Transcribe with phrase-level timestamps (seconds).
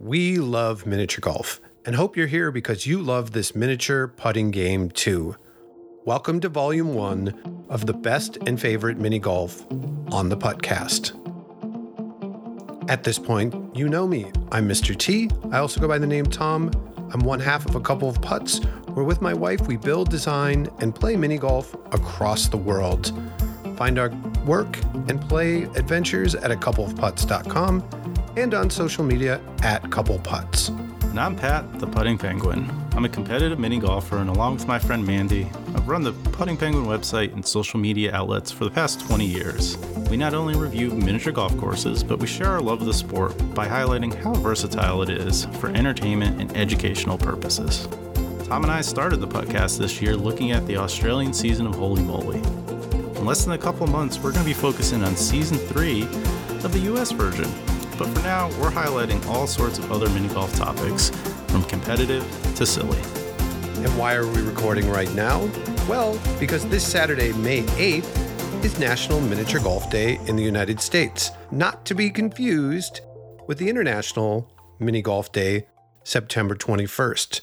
[0.00, 4.92] We love miniature golf and hope you're here because you love this miniature putting game
[4.92, 5.34] too.
[6.04, 9.66] Welcome to Volume 1 of the best and favorite mini golf
[10.12, 11.16] on the Puttcast.
[12.88, 14.30] At this point, you know me.
[14.52, 14.96] I'm Mr.
[14.96, 15.30] T.
[15.50, 16.70] I also go by the name Tom.
[17.12, 18.60] I'm one half of a couple of putts
[18.94, 23.12] where, with my wife, we build, design, and play mini golf across the world.
[23.76, 24.10] Find our
[24.46, 27.97] work and play adventures at a coupleofputts.com
[28.42, 30.68] and on social media at Couple Putts.
[30.68, 32.70] And I'm Pat, the Putting Penguin.
[32.92, 36.56] I'm a competitive mini golfer, and along with my friend Mandy, I've run the Putting
[36.56, 39.76] Penguin website and social media outlets for the past 20 years.
[40.08, 43.36] We not only review miniature golf courses, but we share our love of the sport
[43.54, 47.88] by highlighting how versatile it is for entertainment and educational purposes.
[48.44, 52.02] Tom and I started the podcast this year looking at the Australian season of Holy
[52.02, 52.38] Moly.
[52.38, 56.02] In less than a couple months, we're going to be focusing on season three
[56.62, 57.50] of the US version,
[57.98, 61.10] but for now, we're highlighting all sorts of other mini golf topics,
[61.48, 62.24] from competitive
[62.54, 63.00] to silly.
[63.82, 65.50] And why are we recording right now?
[65.88, 71.30] Well, because this Saturday, May 8th, is National Miniature Golf Day in the United States,
[71.50, 73.00] not to be confused
[73.46, 75.66] with the International Mini Golf Day,
[76.04, 77.40] September 21st.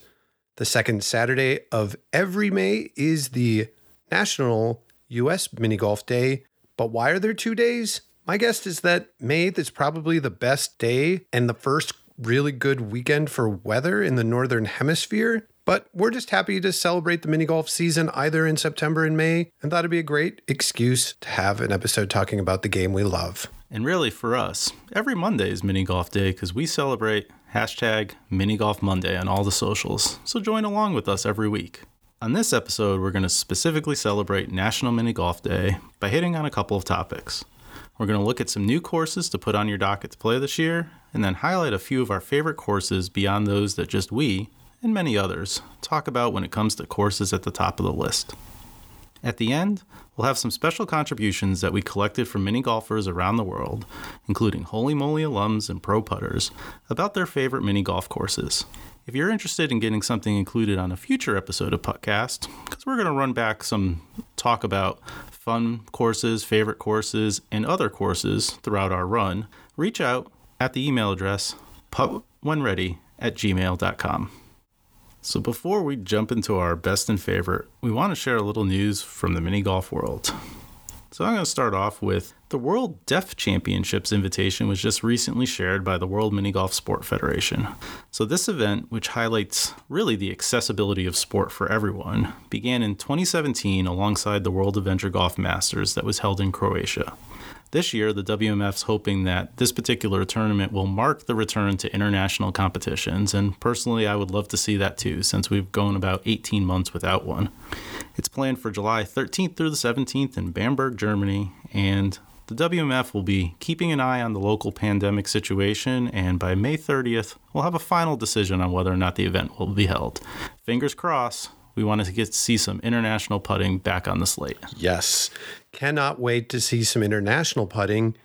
[0.55, 3.67] The second Saturday of every May is the
[4.09, 6.45] National US Mini Golf Day,
[6.77, 8.01] but why are there two days?
[8.27, 12.51] My guess is that May 8th is probably the best day and the first really
[12.51, 15.47] good weekend for weather in the Northern Hemisphere.
[15.63, 19.51] But we're just happy to celebrate the mini golf season either in September and May
[19.61, 22.93] and thought it'd be a great excuse to have an episode talking about the game
[22.93, 23.47] we love.
[23.69, 28.57] And really, for us, every Monday is mini golf day because we celebrate hashtag mini
[28.57, 30.17] golf Monday on all the socials.
[30.23, 31.81] So join along with us every week.
[32.23, 36.45] On this episode, we're going to specifically celebrate National Mini Golf Day by hitting on
[36.45, 37.45] a couple of topics.
[37.97, 40.37] We're going to look at some new courses to put on your docket to play
[40.37, 44.11] this year, and then highlight a few of our favorite courses beyond those that just
[44.11, 44.49] we,
[44.83, 47.93] and many others, talk about when it comes to courses at the top of the
[47.93, 48.35] list.
[49.23, 49.83] At the end,
[50.15, 53.85] we'll have some special contributions that we collected from mini golfers around the world,
[54.27, 56.51] including Holy Moly alums and pro putters,
[56.89, 58.65] about their favorite mini golf courses.
[59.07, 62.95] If you're interested in getting something included on a future episode of Puttcast, because we're
[62.95, 64.01] going to run back some
[64.35, 64.99] talk about
[65.45, 69.47] fun courses, favorite courses, and other courses throughout our run,
[69.77, 71.55] reach out at the email address
[71.91, 74.31] puttwhenready at gmail.com.
[75.21, 78.65] So before we jump into our best and favorite, we want to share a little
[78.65, 80.33] news from the mini golf world.
[81.11, 85.45] So I'm going to start off with the World Deaf Championships invitation was just recently
[85.45, 87.67] shared by the World Mini Golf Sport Federation.
[88.11, 93.87] So this event, which highlights really the accessibility of sport for everyone, began in 2017
[93.87, 97.13] alongside the World Adventure Golf Masters that was held in Croatia.
[97.71, 102.51] This year, the WMF's hoping that this particular tournament will mark the return to international
[102.51, 106.63] competitions, and personally, I would love to see that too, since we've gone about 18
[106.63, 107.49] months without one.
[108.15, 112.17] It's planned for July 13th through the 17th in Bamberg, Germany, and
[112.47, 116.77] the WMF will be keeping an eye on the local pandemic situation, and by May
[116.77, 120.21] 30th, we'll have a final decision on whether or not the event will be held.
[120.63, 124.57] Fingers crossed, we wanted to get to see some international putting back on the slate.
[124.77, 125.29] Yes.
[125.71, 128.15] Cannot wait to see some international putting.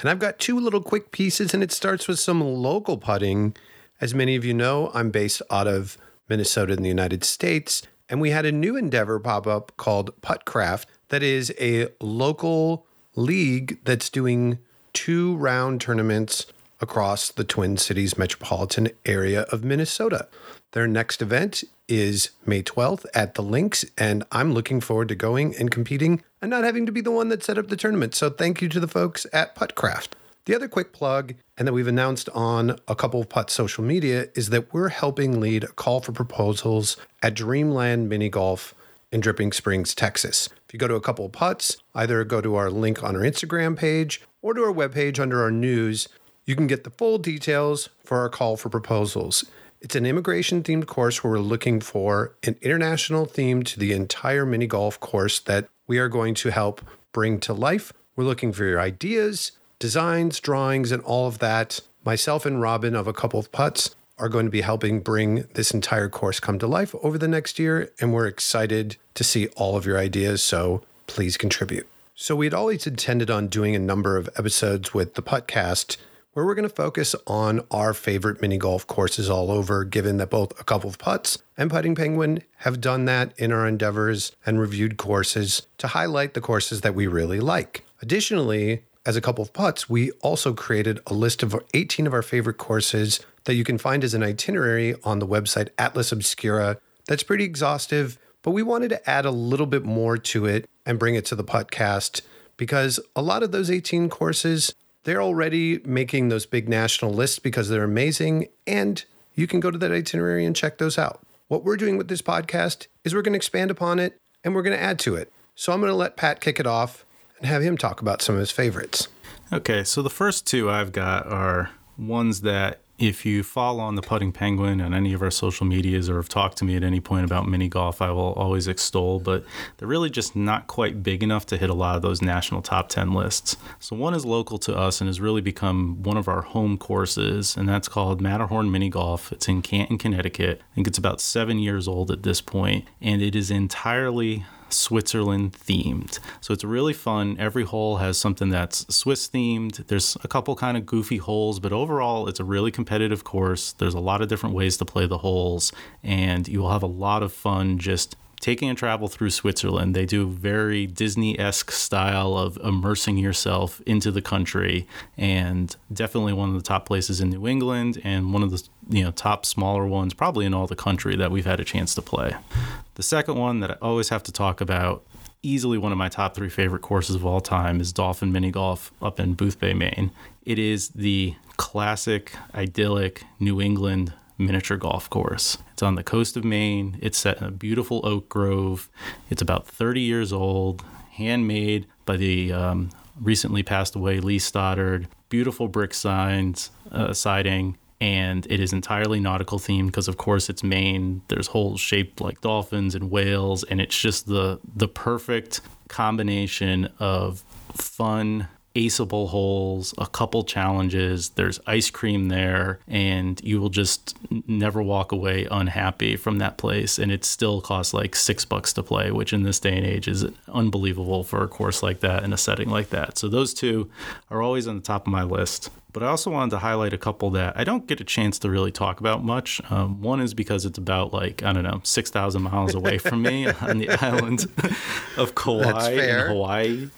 [0.00, 3.56] And I've got two little quick pieces, and it starts with some local putting.
[4.00, 5.96] As many of you know, I'm based out of
[6.28, 10.86] Minnesota in the United States, and we had a new endeavor pop up called Puttcraft
[11.08, 14.58] that is a local league that's doing
[14.92, 16.46] two round tournaments
[16.80, 20.28] across the Twin Cities metropolitan area of Minnesota.
[20.72, 25.54] Their next event is May 12th at the Links, and I'm looking forward to going
[25.56, 28.14] and competing and not having to be the one that set up the tournament.
[28.14, 30.08] So thank you to the folks at Puttcraft.
[30.44, 34.26] The other quick plug, and that we've announced on a couple of Putt social media,
[34.34, 38.74] is that we're helping lead a call for proposals at Dreamland Mini Golf
[39.12, 40.48] in Dripping Springs, Texas.
[40.72, 43.76] You go to a couple of putts, either go to our link on our Instagram
[43.76, 46.08] page or to our webpage under our news,
[46.46, 49.44] you can get the full details for our call for proposals.
[49.82, 54.46] It's an immigration themed course where we're looking for an international theme to the entire
[54.46, 56.80] mini golf course that we are going to help
[57.12, 57.92] bring to life.
[58.16, 61.80] We're looking for your ideas, designs, drawings, and all of that.
[62.04, 65.72] Myself and Robin of a couple of putts are going to be helping bring this
[65.72, 69.76] entire course come to life over the next year, and we're excited to see all
[69.76, 70.42] of your ideas.
[70.42, 71.86] So please contribute.
[72.14, 75.96] So we had always intended on doing a number of episodes with the Puttcast
[76.32, 80.30] where we're going to focus on our favorite mini golf courses all over, given that
[80.30, 84.58] both a couple of putts and Putting Penguin have done that in our endeavors and
[84.58, 87.84] reviewed courses to highlight the courses that we really like.
[88.00, 92.22] Additionally, as a couple of putts, we also created a list of 18 of our
[92.22, 96.78] favorite courses that you can find as an itinerary on the website Atlas Obscura.
[97.06, 100.98] That's pretty exhaustive, but we wanted to add a little bit more to it and
[100.98, 102.22] bring it to the podcast
[102.56, 104.74] because a lot of those 18 courses,
[105.04, 109.04] they're already making those big national lists because they're amazing, and
[109.34, 111.20] you can go to that itinerary and check those out.
[111.48, 114.62] What we're doing with this podcast is we're going to expand upon it and we're
[114.62, 115.32] going to add to it.
[115.54, 117.04] So I'm going to let Pat kick it off
[117.38, 119.08] and have him talk about some of his favorites.
[119.52, 124.00] Okay, so the first two I've got are ones that if you follow on the
[124.00, 127.00] Putting Penguin on any of our social medias or have talked to me at any
[127.00, 129.44] point about mini golf, I will always extol, but
[129.76, 132.88] they're really just not quite big enough to hit a lot of those national top
[132.88, 133.56] 10 lists.
[133.80, 137.56] So one is local to us and has really become one of our home courses,
[137.56, 139.32] and that's called Matterhorn Mini Golf.
[139.32, 140.62] It's in Canton, Connecticut.
[140.70, 145.52] I think it's about seven years old at this point, and it is entirely Switzerland
[145.52, 146.18] themed.
[146.40, 147.36] So it's really fun.
[147.38, 149.86] Every hole has something that's Swiss themed.
[149.86, 153.72] There's a couple kind of goofy holes, but overall, it's a really competitive course.
[153.72, 155.72] There's a lot of different ways to play the holes,
[156.02, 159.94] and you will have a lot of fun just taking a travel through Switzerland.
[159.94, 166.48] They do very Disney esque style of immersing yourself into the country, and definitely one
[166.48, 169.86] of the top places in New England, and one of the you know top smaller
[169.86, 172.34] ones probably in all the country that we've had a chance to play.
[172.94, 175.04] The second one that I always have to talk about.
[175.44, 178.92] Easily one of my top three favorite courses of all time is Dolphin Mini Golf
[179.02, 180.12] up in Boothbay, Maine.
[180.44, 185.58] It is the classic, idyllic New England miniature golf course.
[185.72, 186.98] It's on the coast of Maine.
[187.02, 188.88] It's set in a beautiful oak grove.
[189.30, 192.90] It's about 30 years old, handmade by the um,
[193.20, 195.08] recently passed away Lee Stoddard.
[195.28, 200.64] Beautiful brick signs, uh, siding, and it is entirely nautical themed because, of course, it's
[200.64, 201.22] Maine.
[201.28, 207.44] There's holes shaped like dolphins and whales, and it's just the the perfect combination of
[207.74, 211.28] fun aceable holes, a couple challenges.
[211.30, 214.16] There's ice cream there, and you will just
[214.48, 216.98] never walk away unhappy from that place.
[216.98, 220.08] And it still costs like six bucks to play, which in this day and age
[220.08, 223.16] is unbelievable for a course like that in a setting like that.
[223.16, 223.88] So those two
[224.28, 225.70] are always on the top of my list.
[225.92, 228.50] But I also wanted to highlight a couple that I don't get a chance to
[228.50, 229.60] really talk about much.
[229.70, 233.46] Um, one is because it's about like, I don't know, 6,000 miles away from me
[233.60, 234.46] on the island
[235.16, 236.88] of Kauai in Hawaii.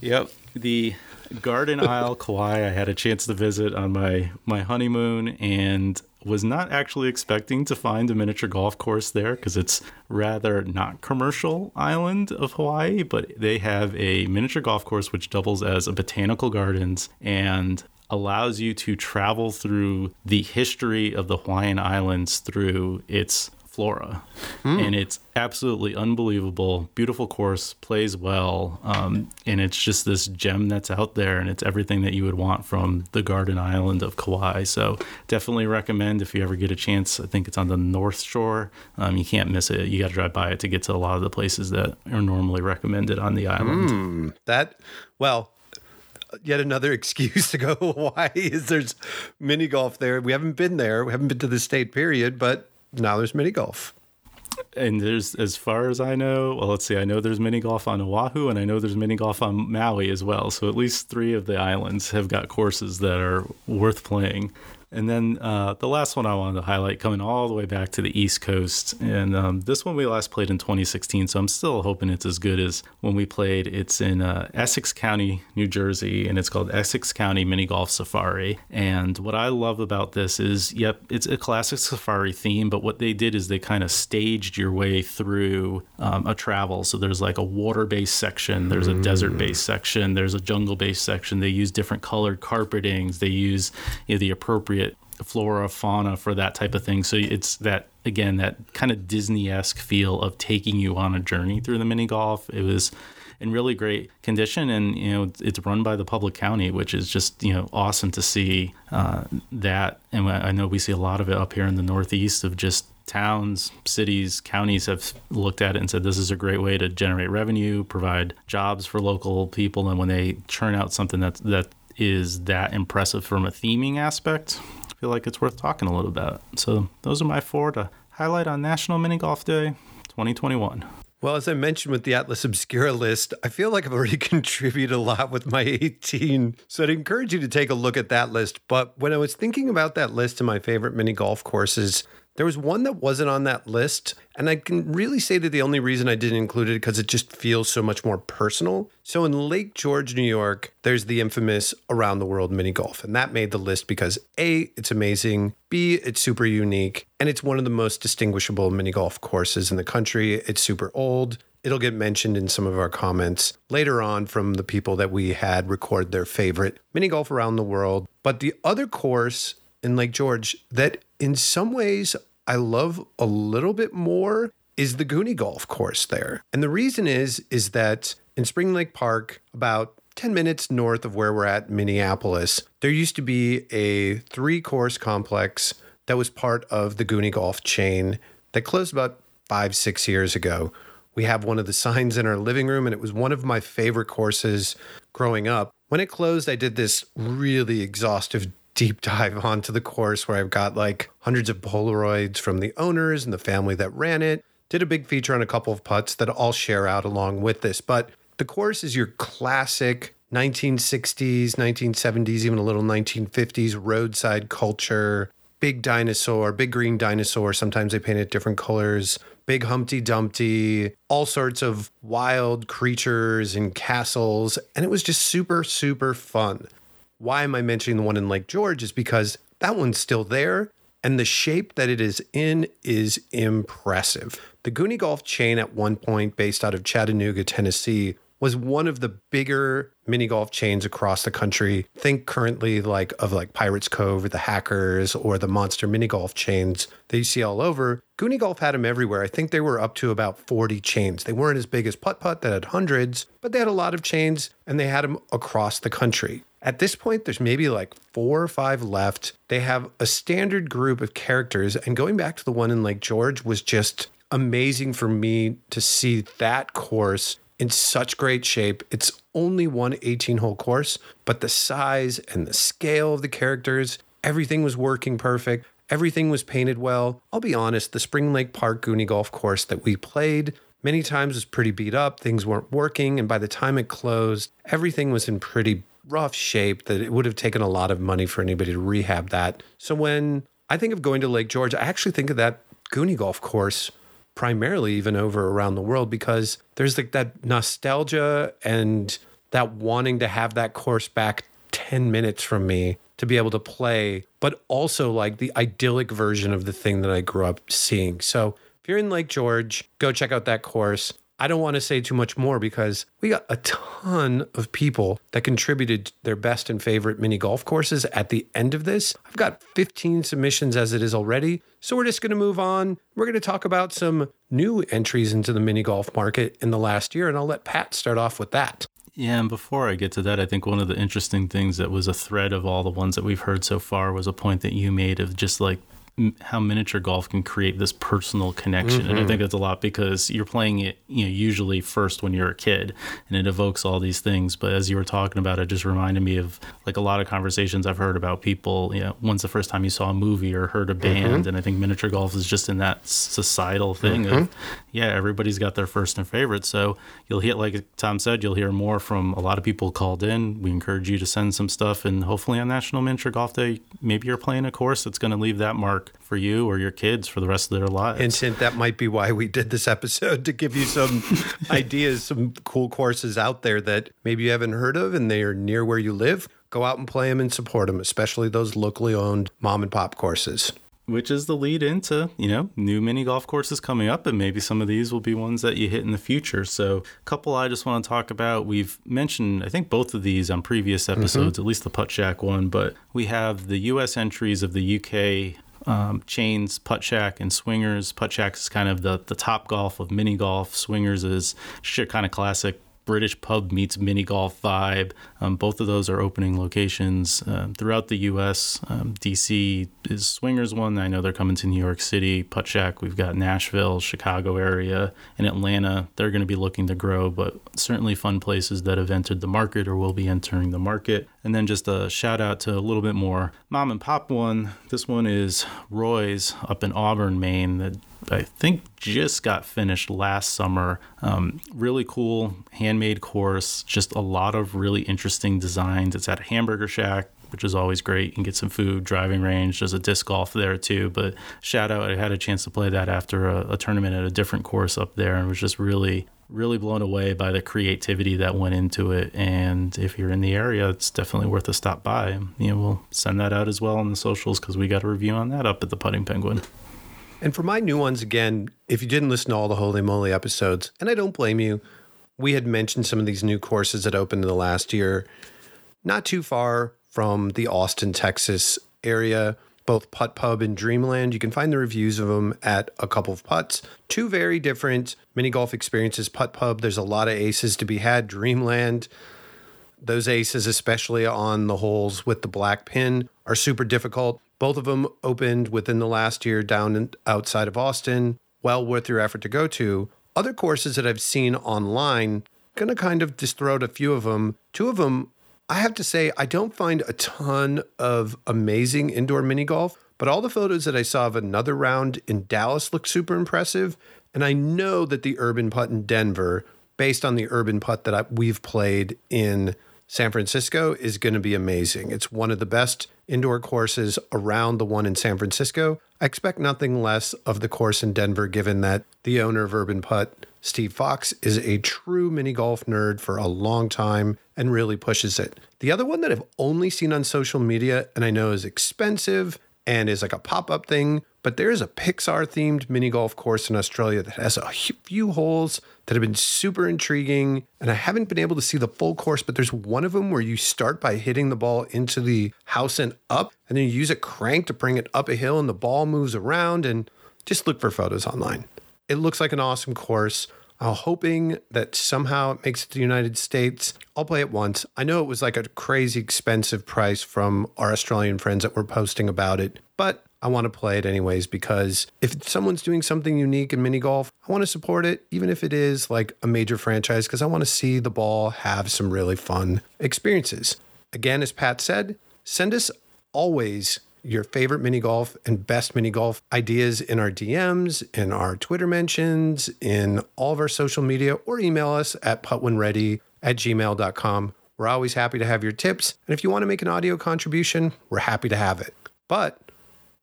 [0.00, 0.30] Yep.
[0.54, 0.94] The
[1.42, 2.66] Garden Isle, Kauai.
[2.66, 7.64] I had a chance to visit on my my honeymoon and was not actually expecting
[7.64, 13.02] to find a miniature golf course there because it's rather not commercial island of Hawaii,
[13.02, 18.60] but they have a miniature golf course which doubles as a botanical gardens and allows
[18.60, 24.22] you to travel through the history of the Hawaiian Islands through its flora.
[24.64, 24.86] Mm.
[24.86, 26.88] And it's absolutely unbelievable.
[26.94, 28.80] Beautiful course, plays well.
[28.82, 32.36] Um, and it's just this gem that's out there, and it's everything that you would
[32.36, 34.62] want from the Garden Island of Kauai.
[34.64, 37.20] So definitely recommend if you ever get a chance.
[37.20, 38.70] I think it's on the North Shore.
[38.96, 39.88] Um, you can't miss it.
[39.88, 41.98] You got to drive by it to get to a lot of the places that
[42.10, 43.90] are normally recommended on the island.
[43.90, 44.80] Mm, that,
[45.18, 45.52] well,
[46.44, 48.94] yet another excuse to go to Hawaii is there's
[49.40, 50.20] mini golf there.
[50.20, 51.04] We haven't been there.
[51.04, 53.94] We haven't been to the state period, but now there's mini golf.
[54.74, 57.86] And there's, as far as I know, well, let's see, I know there's mini golf
[57.86, 60.50] on Oahu and I know there's mini golf on Maui as well.
[60.50, 64.52] So at least three of the islands have got courses that are worth playing.
[64.96, 67.90] And then uh, the last one I wanted to highlight, coming all the way back
[67.90, 71.48] to the East Coast, and um, this one we last played in 2016, so I'm
[71.48, 73.66] still hoping it's as good as when we played.
[73.66, 78.58] It's in uh, Essex County, New Jersey, and it's called Essex County Mini Golf Safari.
[78.70, 82.98] And what I love about this is, yep, it's a classic safari theme, but what
[82.98, 86.84] they did is they kind of staged your way through um, a travel.
[86.84, 89.02] So there's like a water-based section, there's a mm.
[89.02, 91.40] desert-based section, there's a jungle-based section.
[91.40, 93.18] They use different colored carpetings.
[93.18, 93.72] They use
[94.06, 94.85] you know, the appropriate appropriate
[95.24, 97.04] flora, fauna for that type of thing.
[97.04, 101.20] So it's that again that kind of Disney esque feel of taking you on a
[101.20, 102.48] journey through the mini golf.
[102.50, 102.92] It was
[103.40, 107.08] in really great condition, and you know it's run by the public county, which is
[107.08, 110.00] just you know awesome to see uh, that.
[110.12, 112.56] And I know we see a lot of it up here in the Northeast of
[112.56, 116.76] just towns, cities, counties have looked at it and said this is a great way
[116.76, 121.36] to generate revenue, provide jobs for local people, and when they churn out something that
[121.36, 121.68] that
[121.98, 124.60] is that impressive from a theming aspect,
[125.06, 126.42] feel like it's worth talking a little about.
[126.56, 129.76] So those are my four to highlight on National Mini Golf Day
[130.08, 130.84] 2021.
[131.22, 134.90] Well, as I mentioned with the Atlas Obscura list, I feel like I've already contributed
[134.90, 136.56] a lot with my 18.
[136.66, 138.58] So I'd encourage you to take a look at that list.
[138.66, 142.02] But when I was thinking about that list of my favorite mini golf courses,
[142.36, 145.62] There was one that wasn't on that list, and I can really say that the
[145.62, 148.90] only reason I didn't include it because it just feels so much more personal.
[149.02, 153.16] So in Lake George, New York, there's the infamous Around the World mini golf, and
[153.16, 157.58] that made the list because A, it's amazing, B, it's super unique, and it's one
[157.58, 160.34] of the most distinguishable mini golf courses in the country.
[160.34, 161.38] It's super old.
[161.64, 165.32] It'll get mentioned in some of our comments later on from the people that we
[165.32, 168.06] had record their favorite mini golf around the world.
[168.22, 172.16] But the other course in Lake George that in some ways
[172.46, 176.42] I love a little bit more is the Goony Golf course there.
[176.52, 181.14] And the reason is is that in Spring Lake Park, about 10 minutes north of
[181.14, 185.74] where we're at, Minneapolis, there used to be a three course complex
[186.06, 188.18] that was part of the Goony Golf chain
[188.52, 190.72] that closed about five, six years ago.
[191.14, 193.44] We have one of the signs in our living room, and it was one of
[193.44, 194.76] my favorite courses
[195.12, 195.70] growing up.
[195.88, 200.50] When it closed, I did this really exhaustive deep dive onto the course where I've
[200.50, 204.44] got like hundreds of Polaroids from the owners and the family that ran it.
[204.68, 207.62] Did a big feature on a couple of putts that I'll share out along with
[207.62, 207.80] this.
[207.80, 215.30] But the course is your classic 1960s, 1970s, even a little 1950s roadside culture.
[215.60, 217.52] Big dinosaur, big green dinosaur.
[217.52, 219.18] Sometimes they paint it different colors.
[219.46, 224.58] Big Humpty Dumpty, all sorts of wild creatures and castles.
[224.74, 226.66] And it was just super, super fun.
[227.18, 228.82] Why am I mentioning the one in Lake George?
[228.82, 230.70] Is because that one's still there
[231.02, 234.40] and the shape that it is in is impressive.
[234.64, 239.00] The Goony Golf chain at one point, based out of Chattanooga, Tennessee, was one of
[239.00, 241.86] the bigger mini golf chains across the country.
[241.96, 246.34] Think currently like of like Pirates Cove or the Hackers or the Monster mini golf
[246.34, 248.02] chains that you see all over.
[248.18, 249.22] Goony Golf had them everywhere.
[249.22, 251.24] I think they were up to about 40 chains.
[251.24, 253.94] They weren't as big as Putt Putt that had hundreds, but they had a lot
[253.94, 256.44] of chains and they had them across the country.
[256.62, 259.34] At this point, there's maybe like four or five left.
[259.48, 261.76] They have a standard group of characters.
[261.76, 265.80] And going back to the one in Lake George was just amazing for me to
[265.80, 268.82] see that course in such great shape.
[268.90, 273.98] It's only one 18 hole course, but the size and the scale of the characters,
[274.22, 275.66] everything was working perfect.
[275.88, 277.22] Everything was painted well.
[277.32, 281.34] I'll be honest, the Spring Lake Park Goony Golf course that we played many times
[281.34, 282.20] was pretty beat up.
[282.20, 283.18] Things weren't working.
[283.18, 287.24] And by the time it closed, everything was in pretty rough shape that it would
[287.24, 289.62] have taken a lot of money for anybody to rehab that.
[289.78, 292.60] So when I think of going to Lake George, I actually think of that
[292.92, 293.90] Goony Golf course
[294.36, 299.18] primarily even over around the world because there's like that nostalgia and
[299.50, 303.58] that wanting to have that course back 10 minutes from me to be able to
[303.58, 308.20] play, but also like the idyllic version of the thing that I grew up seeing.
[308.20, 311.12] So if you're in Lake George, go check out that course.
[311.38, 315.20] I don't want to say too much more because we got a ton of people
[315.32, 319.14] that contributed their best and favorite mini golf courses at the end of this.
[319.26, 321.62] I've got 15 submissions as it is already.
[321.80, 322.98] So we're just going to move on.
[323.14, 326.78] We're going to talk about some new entries into the mini golf market in the
[326.78, 328.86] last year, and I'll let Pat start off with that.
[329.14, 331.90] Yeah, and before I get to that, I think one of the interesting things that
[331.90, 334.60] was a thread of all the ones that we've heard so far was a point
[334.62, 335.78] that you made of just like
[336.40, 339.10] how miniature golf can create this personal connection mm-hmm.
[339.10, 339.28] and i mm-hmm.
[339.28, 342.54] think that's a lot because you're playing it you know usually first when you're a
[342.54, 342.94] kid
[343.28, 346.22] and it evokes all these things but as you were talking about it just reminded
[346.22, 349.48] me of like a lot of conversations i've heard about people you know when's the
[349.48, 351.48] first time you saw a movie or heard a band mm-hmm.
[351.48, 354.36] and i think miniature golf is just in that societal thing mm-hmm.
[354.38, 354.48] of
[354.92, 356.96] yeah everybody's got their first and favorite so
[357.28, 360.62] you'll hear like tom said you'll hear more from a lot of people called in
[360.62, 364.26] we encourage you to send some stuff and hopefully on national miniature golf day maybe
[364.26, 367.28] you're playing a course that's going to leave that mark for you or your kids
[367.28, 368.42] for the rest of their lives.
[368.42, 371.22] And that might be why we did this episode to give you some
[371.70, 375.54] ideas, some cool courses out there that maybe you haven't heard of and they are
[375.54, 376.48] near where you live.
[376.70, 380.16] Go out and play them and support them, especially those locally owned mom and pop
[380.16, 380.72] courses
[381.06, 384.60] which is the lead into you know new mini golf courses coming up and maybe
[384.60, 387.54] some of these will be ones that you hit in the future so a couple
[387.54, 391.04] i just want to talk about we've mentioned i think both of these on previous
[391.04, 391.20] mm-hmm.
[391.20, 391.62] episodes mm-hmm.
[391.62, 396.22] at least the Puttshack one but we have the us entries of the uk um,
[396.26, 398.12] chains, Puttshack, and swingers.
[398.12, 400.74] Puttshack is kind of the, the Topgolf of mini golf.
[400.74, 405.12] Swingers is shit kind of classic British pub meets mini golf vibe.
[405.40, 408.80] Um, both of those are opening locations uh, throughout the U.S.
[408.88, 410.98] Um, DC is Swingers one.
[410.98, 412.44] I know they're coming to New York City.
[412.44, 416.08] Puttshack, we've got Nashville, Chicago area, and Atlanta.
[416.16, 419.48] They're going to be looking to grow, but certainly fun places that have entered the
[419.48, 421.28] market or will be entering the market.
[421.44, 424.70] And then just a shout out to a little bit more mom and pop one.
[424.90, 427.78] This one is Roy's up in Auburn, Maine.
[427.78, 427.96] That
[428.30, 431.00] I think just got finished last summer.
[431.22, 436.14] Um, really cool handmade course, just a lot of really interesting designs.
[436.14, 438.26] It's at a hamburger shack which is always great.
[438.26, 439.78] You can get some food, driving range.
[439.78, 441.10] There's a disc golf there too.
[441.10, 444.24] But shout out, I had a chance to play that after a, a tournament at
[444.24, 448.36] a different course up there and was just really, really blown away by the creativity
[448.36, 449.34] that went into it.
[449.34, 452.38] And if you're in the area, it's definitely worth a stop by.
[452.58, 455.08] You know, we'll send that out as well on the socials because we got a
[455.08, 456.62] review on that up at the Putting Penguin.
[457.40, 460.32] And for my new ones, again, if you didn't listen to all the Holy Moly
[460.32, 461.80] episodes, and I don't blame you,
[462.38, 465.26] we had mentioned some of these new courses that opened in the last year,
[466.02, 471.32] not too far from the Austin, Texas area, both Putt Pub and Dreamland.
[471.32, 473.82] You can find the reviews of them at a couple of putts.
[474.08, 476.28] Two very different mini golf experiences.
[476.28, 478.26] Putt Pub, there's a lot of aces to be had.
[478.26, 479.08] Dreamland,
[480.06, 484.40] those aces, especially on the holes with the black pin, are super difficult.
[484.58, 488.38] Both of them opened within the last year down outside of Austin.
[488.62, 490.08] Well worth your effort to go to.
[490.34, 492.44] Other courses that I've seen online,
[492.74, 494.56] gonna kind of just throw out a few of them.
[494.72, 495.30] Two of them,
[495.68, 500.28] I have to say, I don't find a ton of amazing indoor mini golf, but
[500.28, 503.96] all the photos that I saw of another round in Dallas look super impressive.
[504.32, 506.64] And I know that the urban putt in Denver,
[506.96, 509.74] based on the urban putt that I, we've played in
[510.06, 512.10] San Francisco, is going to be amazing.
[512.10, 516.00] It's one of the best indoor courses around the one in San Francisco.
[516.20, 520.00] I expect nothing less of the course in Denver, given that the owner of Urban
[520.00, 524.96] Putt, Steve Fox, is a true mini golf nerd for a long time and really
[524.96, 525.58] pushes it.
[525.80, 529.58] The other one that I've only seen on social media and I know is expensive
[529.86, 533.36] and is like a pop up thing, but there is a Pixar themed mini golf
[533.36, 537.64] course in Australia that has a few holes that have been super intriguing.
[537.80, 540.30] And I haven't been able to see the full course, but there's one of them
[540.30, 543.90] where you start by hitting the ball into the house and up, and then you
[543.90, 546.84] use a crank to bring it up a hill, and the ball moves around.
[546.84, 547.08] And
[547.44, 548.64] just look for photos online.
[549.08, 550.48] It looks like an awesome course.
[550.80, 553.94] I'm hoping that somehow it makes it to the United States.
[554.16, 554.84] I'll play it once.
[554.96, 558.84] I know it was like a crazy expensive price from our Australian friends that were
[558.84, 563.38] posting about it, but I want to play it anyways because if someone's doing something
[563.38, 566.46] unique in mini golf, I want to support it, even if it is like a
[566.46, 570.76] major franchise, because I want to see the ball have some really fun experiences.
[571.12, 572.90] Again, as Pat said, send us
[573.32, 578.56] always your favorite mini golf and best mini golf ideas in our DMs, in our
[578.56, 584.54] Twitter mentions, in all of our social media, or email us at puttwhenready at gmail.com.
[584.78, 586.14] We're always happy to have your tips.
[586.26, 588.94] And if you want to make an audio contribution, we're happy to have it.
[589.28, 589.58] But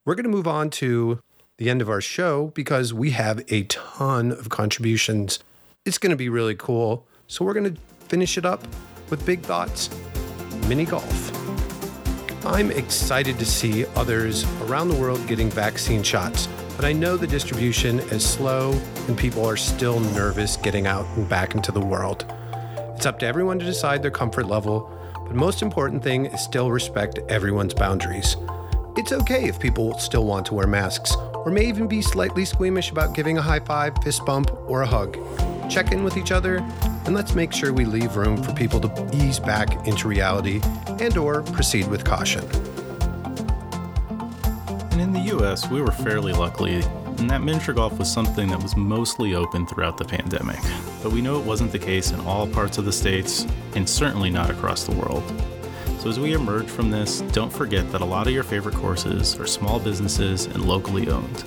[0.06, 1.20] we're going to move on to
[1.58, 5.40] the end of our show because we have a ton of contributions.
[5.86, 7.08] It's going to be really cool.
[7.28, 8.62] So we're going to finish it up
[9.10, 9.90] with big thoughts
[10.68, 11.43] mini golf.
[12.46, 17.26] I'm excited to see others around the world getting vaccine shots, but I know the
[17.26, 18.74] distribution is slow
[19.08, 22.26] and people are still nervous getting out and back into the world.
[22.98, 26.70] It's up to everyone to decide their comfort level, but most important thing is still
[26.70, 28.36] respect everyone's boundaries.
[28.98, 32.92] It's okay if people still want to wear masks, or may even be slightly squeamish
[32.92, 35.18] about giving a high five, fist bump, or a hug.
[35.70, 36.60] Check in with each other,
[37.06, 40.62] and let's make sure we leave room for people to ease back into reality
[41.00, 42.44] and or proceed with caution.
[44.92, 46.84] And in the US, we were fairly lucky
[47.24, 50.60] in that miniature golf was something that was mostly open throughout the pandemic.
[51.02, 54.30] But we know it wasn't the case in all parts of the states, and certainly
[54.30, 55.24] not across the world.
[56.00, 59.40] So, as we emerge from this, don't forget that a lot of your favorite courses
[59.40, 61.46] are small businesses and locally owned.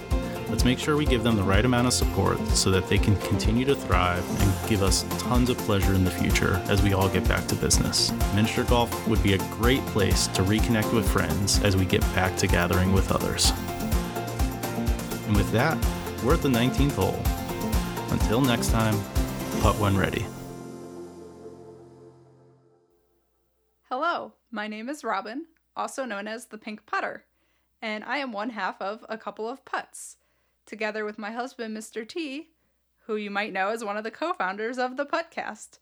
[0.57, 3.15] Let's make sure we give them the right amount of support so that they can
[3.17, 7.11] continue to thrive and give us tons of pleasure in the future as we all
[7.11, 8.11] get back to business.
[8.35, 12.39] Miniature golf would be a great place to reconnect with friends as we get back
[12.39, 13.53] to gathering with others.
[15.27, 15.77] And with that,
[16.25, 17.21] we're at the 19th hole.
[18.11, 18.99] Until next time,
[19.61, 20.25] putt when ready.
[23.91, 25.45] Hello, my name is Robin,
[25.77, 27.27] also known as the Pink Putter,
[27.83, 30.17] and I am one half of a couple of putts,
[30.67, 32.07] together with my husband, Mr.
[32.07, 32.51] T,
[33.07, 35.79] who you might know as one of the co founders of the podcast.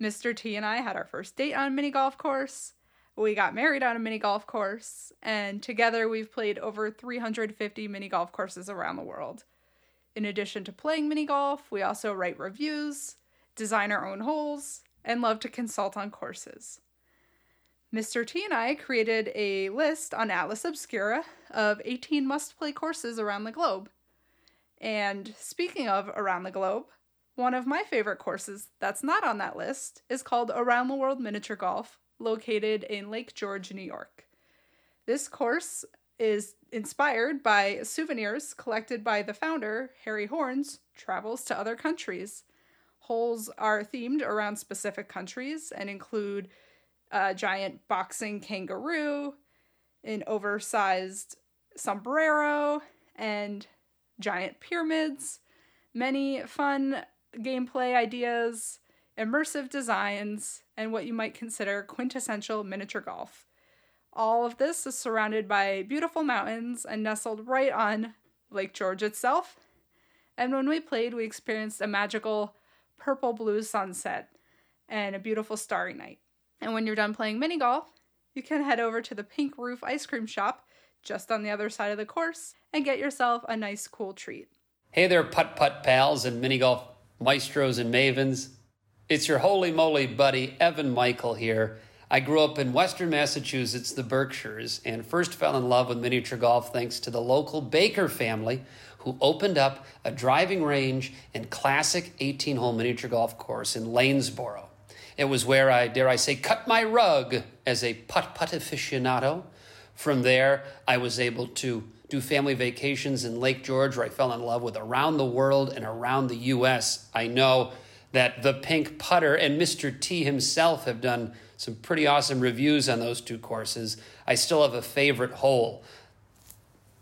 [0.00, 0.34] Mr.
[0.34, 2.74] T and I had our first date on a mini golf course.
[3.16, 8.08] We got married on a mini golf course, and together we've played over 350 mini
[8.08, 9.44] golf courses around the world.
[10.14, 13.16] In addition to playing mini golf, we also write reviews,
[13.56, 16.80] design our own holes, and love to consult on courses.
[17.94, 18.26] Mr.
[18.26, 23.44] T and I created a list on Atlas Obscura of 18 must play courses around
[23.44, 23.88] the globe.
[24.78, 26.84] And speaking of around the globe,
[27.34, 31.18] one of my favorite courses that's not on that list is called Around the World
[31.18, 34.26] Miniature Golf, located in Lake George, New York.
[35.06, 35.84] This course
[36.18, 42.44] is inspired by souvenirs collected by the founder, Harry Horns, travels to other countries.
[42.98, 46.48] Holes are themed around specific countries and include
[47.10, 49.34] a giant boxing kangaroo,
[50.04, 51.36] an oversized
[51.76, 52.80] sombrero,
[53.16, 53.66] and
[54.20, 55.40] giant pyramids,
[55.94, 57.04] many fun
[57.38, 58.80] gameplay ideas,
[59.18, 63.46] immersive designs, and what you might consider quintessential miniature golf.
[64.12, 68.14] All of this is surrounded by beautiful mountains and nestled right on
[68.50, 69.56] Lake George itself.
[70.36, 72.54] And when we played, we experienced a magical
[72.96, 74.30] purple blue sunset
[74.88, 76.18] and a beautiful starry night.
[76.60, 77.90] And when you're done playing mini golf,
[78.34, 80.64] you can head over to the Pink Roof ice cream shop
[81.02, 84.48] just on the other side of the course and get yourself a nice cool treat.
[84.90, 86.82] Hey there, putt putt pals and mini golf
[87.20, 88.50] maestros and mavens.
[89.08, 91.78] It's your holy moly buddy, Evan Michael here.
[92.10, 96.38] I grew up in Western Massachusetts, the Berkshires, and first fell in love with miniature
[96.38, 98.62] golf thanks to the local Baker family
[98.98, 104.67] who opened up a driving range and classic 18 hole miniature golf course in Lanesboro.
[105.18, 109.42] It was where I, dare I say, cut my rug as a putt putt aficionado.
[109.94, 114.32] From there, I was able to do family vacations in Lake George, where I fell
[114.32, 117.08] in love with around the world and around the U.S.
[117.12, 117.72] I know
[118.12, 119.98] that the Pink Putter and Mr.
[120.00, 123.96] T himself have done some pretty awesome reviews on those two courses.
[124.24, 125.82] I still have a favorite hole,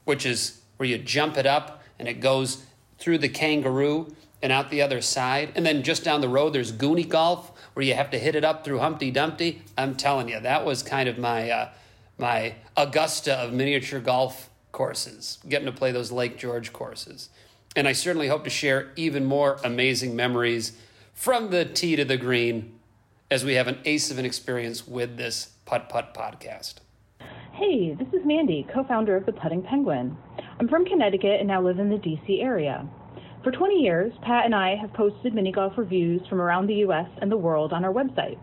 [0.05, 2.65] which is where you jump it up and it goes
[2.99, 5.53] through the kangaroo and out the other side.
[5.55, 8.45] And then just down the road, there's Goony Golf, where you have to hit it
[8.45, 9.63] up through Humpty Dumpty.
[9.77, 11.69] I'm telling you, that was kind of my uh,
[12.19, 17.31] my Augusta of miniature golf courses, getting to play those Lake George courses.
[17.75, 20.73] And I certainly hope to share even more amazing memories
[21.13, 22.79] from the tee to the green
[23.31, 26.77] as we have an ace of an experience with this Putt Putt podcast.
[27.53, 30.17] Hey, this is Mandy, co founder of the Putting Penguin.
[30.61, 32.87] I'm from Connecticut and now live in the DC area.
[33.47, 37.09] For 20 years, Pat and I have posted mini golf reviews from around the US
[37.23, 38.41] and the world on our website.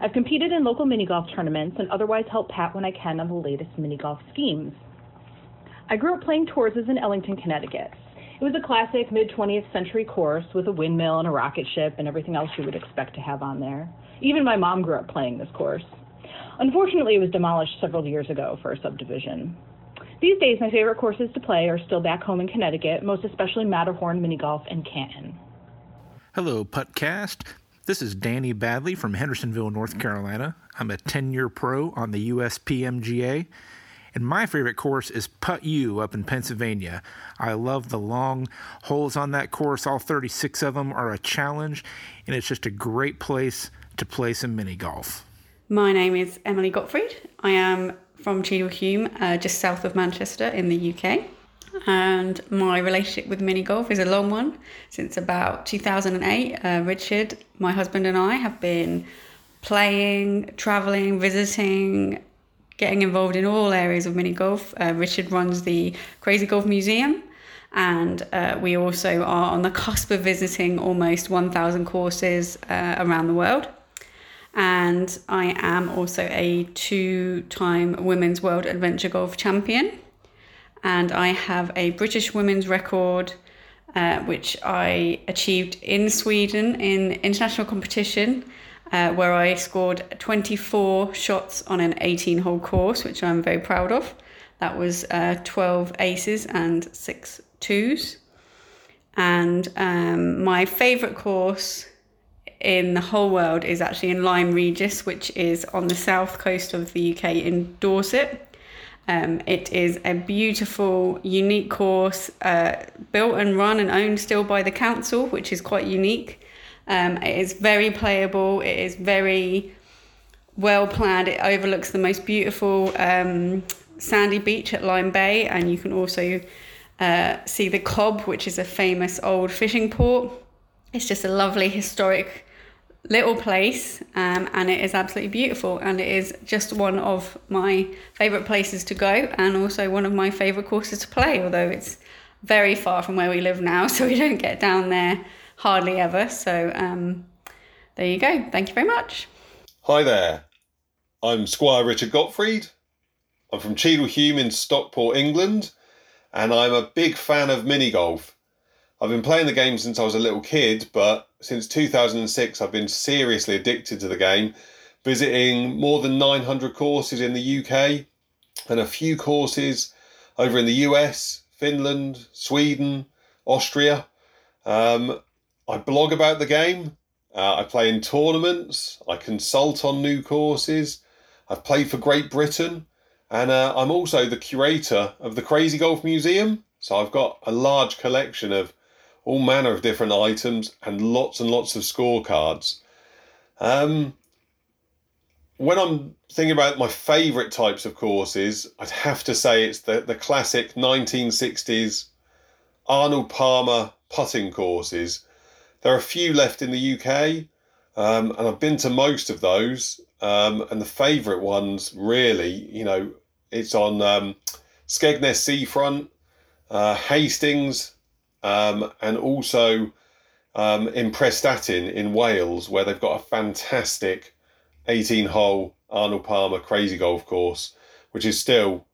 [0.00, 3.26] I've competed in local mini golf tournaments and otherwise help Pat when I can on
[3.26, 4.72] the latest mini golf schemes.
[5.90, 7.90] I grew up playing tours in Ellington, Connecticut.
[8.40, 11.96] It was a classic mid 20th century course with a windmill and a rocket ship
[11.98, 13.88] and everything else you would expect to have on there.
[14.22, 15.82] Even my mom grew up playing this course.
[16.60, 19.56] Unfortunately, it was demolished several years ago for a subdivision.
[20.26, 23.64] These days, my favorite courses to play are still back home in Connecticut, most especially
[23.64, 25.38] Matterhorn Mini Golf and Canton.
[26.34, 27.46] Hello, Puttcast.
[27.84, 30.56] This is Danny Badley from Hendersonville, North Carolina.
[30.80, 33.46] I'm a 10 year pro on the USPMGA,
[34.16, 37.04] and my favorite course is Putt U up in Pennsylvania.
[37.38, 38.48] I love the long
[38.82, 39.86] holes on that course.
[39.86, 41.84] All 36 of them are a challenge,
[42.26, 45.24] and it's just a great place to play some mini golf.
[45.68, 47.14] My name is Emily Gottfried.
[47.40, 47.92] I am
[48.26, 51.26] from Cheadle Hulme, uh, just south of Manchester in the UK
[51.86, 54.58] and my relationship with mini golf is a long one.
[54.90, 59.06] Since about 2008, uh, Richard, my husband, and I have been
[59.62, 62.18] playing, traveling, visiting,
[62.78, 64.74] getting involved in all areas of mini golf.
[64.80, 67.22] Uh, Richard runs the Crazy Golf Museum,
[67.74, 73.28] and uh, we also are on the cusp of visiting almost 1,000 courses uh, around
[73.28, 73.68] the world.
[74.56, 79.98] And I am also a two time Women's World Adventure Golf Champion
[80.86, 83.34] and I have a British women's record,
[83.96, 88.44] uh, which I achieved in Sweden in international competition,
[88.92, 93.90] uh, where I scored 24 shots on an 18 hole course, which I'm very proud
[93.90, 94.14] of.
[94.60, 98.18] That was uh, 12 aces and six twos.
[99.16, 101.86] And um, my favourite course
[102.66, 106.74] in the whole world is actually in Lyme Regis, which is on the south coast
[106.74, 108.56] of the UK in Dorset.
[109.06, 114.64] Um, it is a beautiful, unique course, uh, built and run and owned still by
[114.64, 116.44] the council, which is quite unique.
[116.88, 118.62] Um, it is very playable.
[118.62, 119.72] It is very
[120.56, 121.28] well planned.
[121.28, 123.62] It overlooks the most beautiful um,
[123.98, 126.40] sandy beach at Lyme Bay, and you can also
[126.98, 130.32] uh, see the Cobb, which is a famous old fishing port.
[130.92, 132.45] It's just a lovely historic
[133.10, 135.78] little place um, and it is absolutely beautiful.
[135.78, 140.12] And it is just one of my favorite places to go and also one of
[140.12, 141.98] my favorite courses to play although it's
[142.42, 145.24] very far from where we live now so we don't get down there
[145.56, 146.28] hardly ever.
[146.28, 147.26] So um,
[147.96, 148.48] there you go.
[148.50, 149.28] Thank you very much.
[149.82, 150.44] Hi there.
[151.22, 152.68] I'm squire richard gottfried.
[153.52, 155.70] I'm from cheadle hulme in stockport england
[156.32, 158.36] and i'm a big fan of mini golf
[159.00, 162.72] I've been playing the game since I was a little kid, but since 2006, I've
[162.72, 164.54] been seriously addicted to the game,
[165.04, 168.06] visiting more than 900 courses in the UK
[168.68, 169.94] and a few courses
[170.38, 173.06] over in the US, Finland, Sweden,
[173.44, 174.06] Austria.
[174.64, 175.20] Um,
[175.68, 176.96] I blog about the game
[177.34, 179.02] Uh, I play in tournaments.
[179.06, 181.02] I consult on new courses.
[181.50, 182.86] I've played for Great Britain,
[183.30, 186.64] and uh, I'm also the curator of the Crazy Golf Museum.
[186.80, 188.72] So I've got a large collection of
[189.26, 192.80] all manner of different items and lots and lots of scorecards.
[193.58, 194.14] Um,
[195.56, 200.00] when I'm thinking about my favourite types of courses, I'd have to say it's the,
[200.00, 202.06] the classic 1960s
[202.86, 205.26] Arnold Palmer putting courses.
[205.80, 207.46] There are a few left in the UK,
[207.96, 210.00] um, and I've been to most of those.
[210.20, 213.10] Um, and the favourite ones, really, you know,
[213.50, 214.36] it's on um,
[214.86, 216.10] Skegness Seafront,
[216.70, 217.95] uh, Hastings,
[218.46, 219.92] um, and also
[220.54, 224.34] um, in Prestatyn in Wales, where they've got a fantastic
[224.86, 227.74] 18 hole Arnold Palmer crazy golf course,
[228.12, 228.86] which is still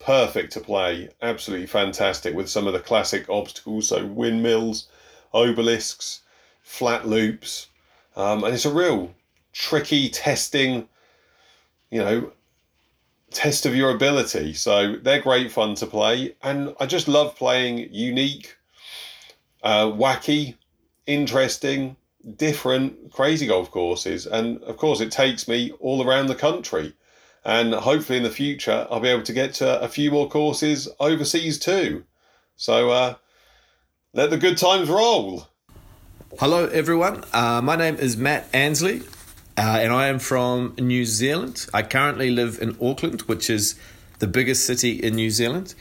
[0.00, 1.08] perfect to play.
[1.22, 4.88] Absolutely fantastic with some of the classic obstacles, so windmills,
[5.32, 6.22] obelisks,
[6.62, 7.68] flat loops.
[8.16, 9.14] Um, and it's a real
[9.52, 10.88] tricky testing,
[11.90, 12.32] you know,
[13.30, 14.54] test of your ability.
[14.54, 16.34] So they're great fun to play.
[16.42, 18.56] And I just love playing unique,
[19.62, 20.54] uh, wacky,
[21.06, 21.96] interesting,
[22.36, 24.26] different crazy golf courses.
[24.26, 26.94] And of course, it takes me all around the country.
[27.44, 30.88] And hopefully, in the future, I'll be able to get to a few more courses
[30.98, 32.04] overseas too.
[32.56, 33.14] So uh,
[34.12, 35.46] let the good times roll.
[36.38, 37.24] Hello, everyone.
[37.32, 39.00] Uh, my name is Matt Ansley,
[39.56, 41.66] uh, and I am from New Zealand.
[41.72, 43.78] I currently live in Auckland, which is
[44.18, 45.74] the biggest city in New Zealand.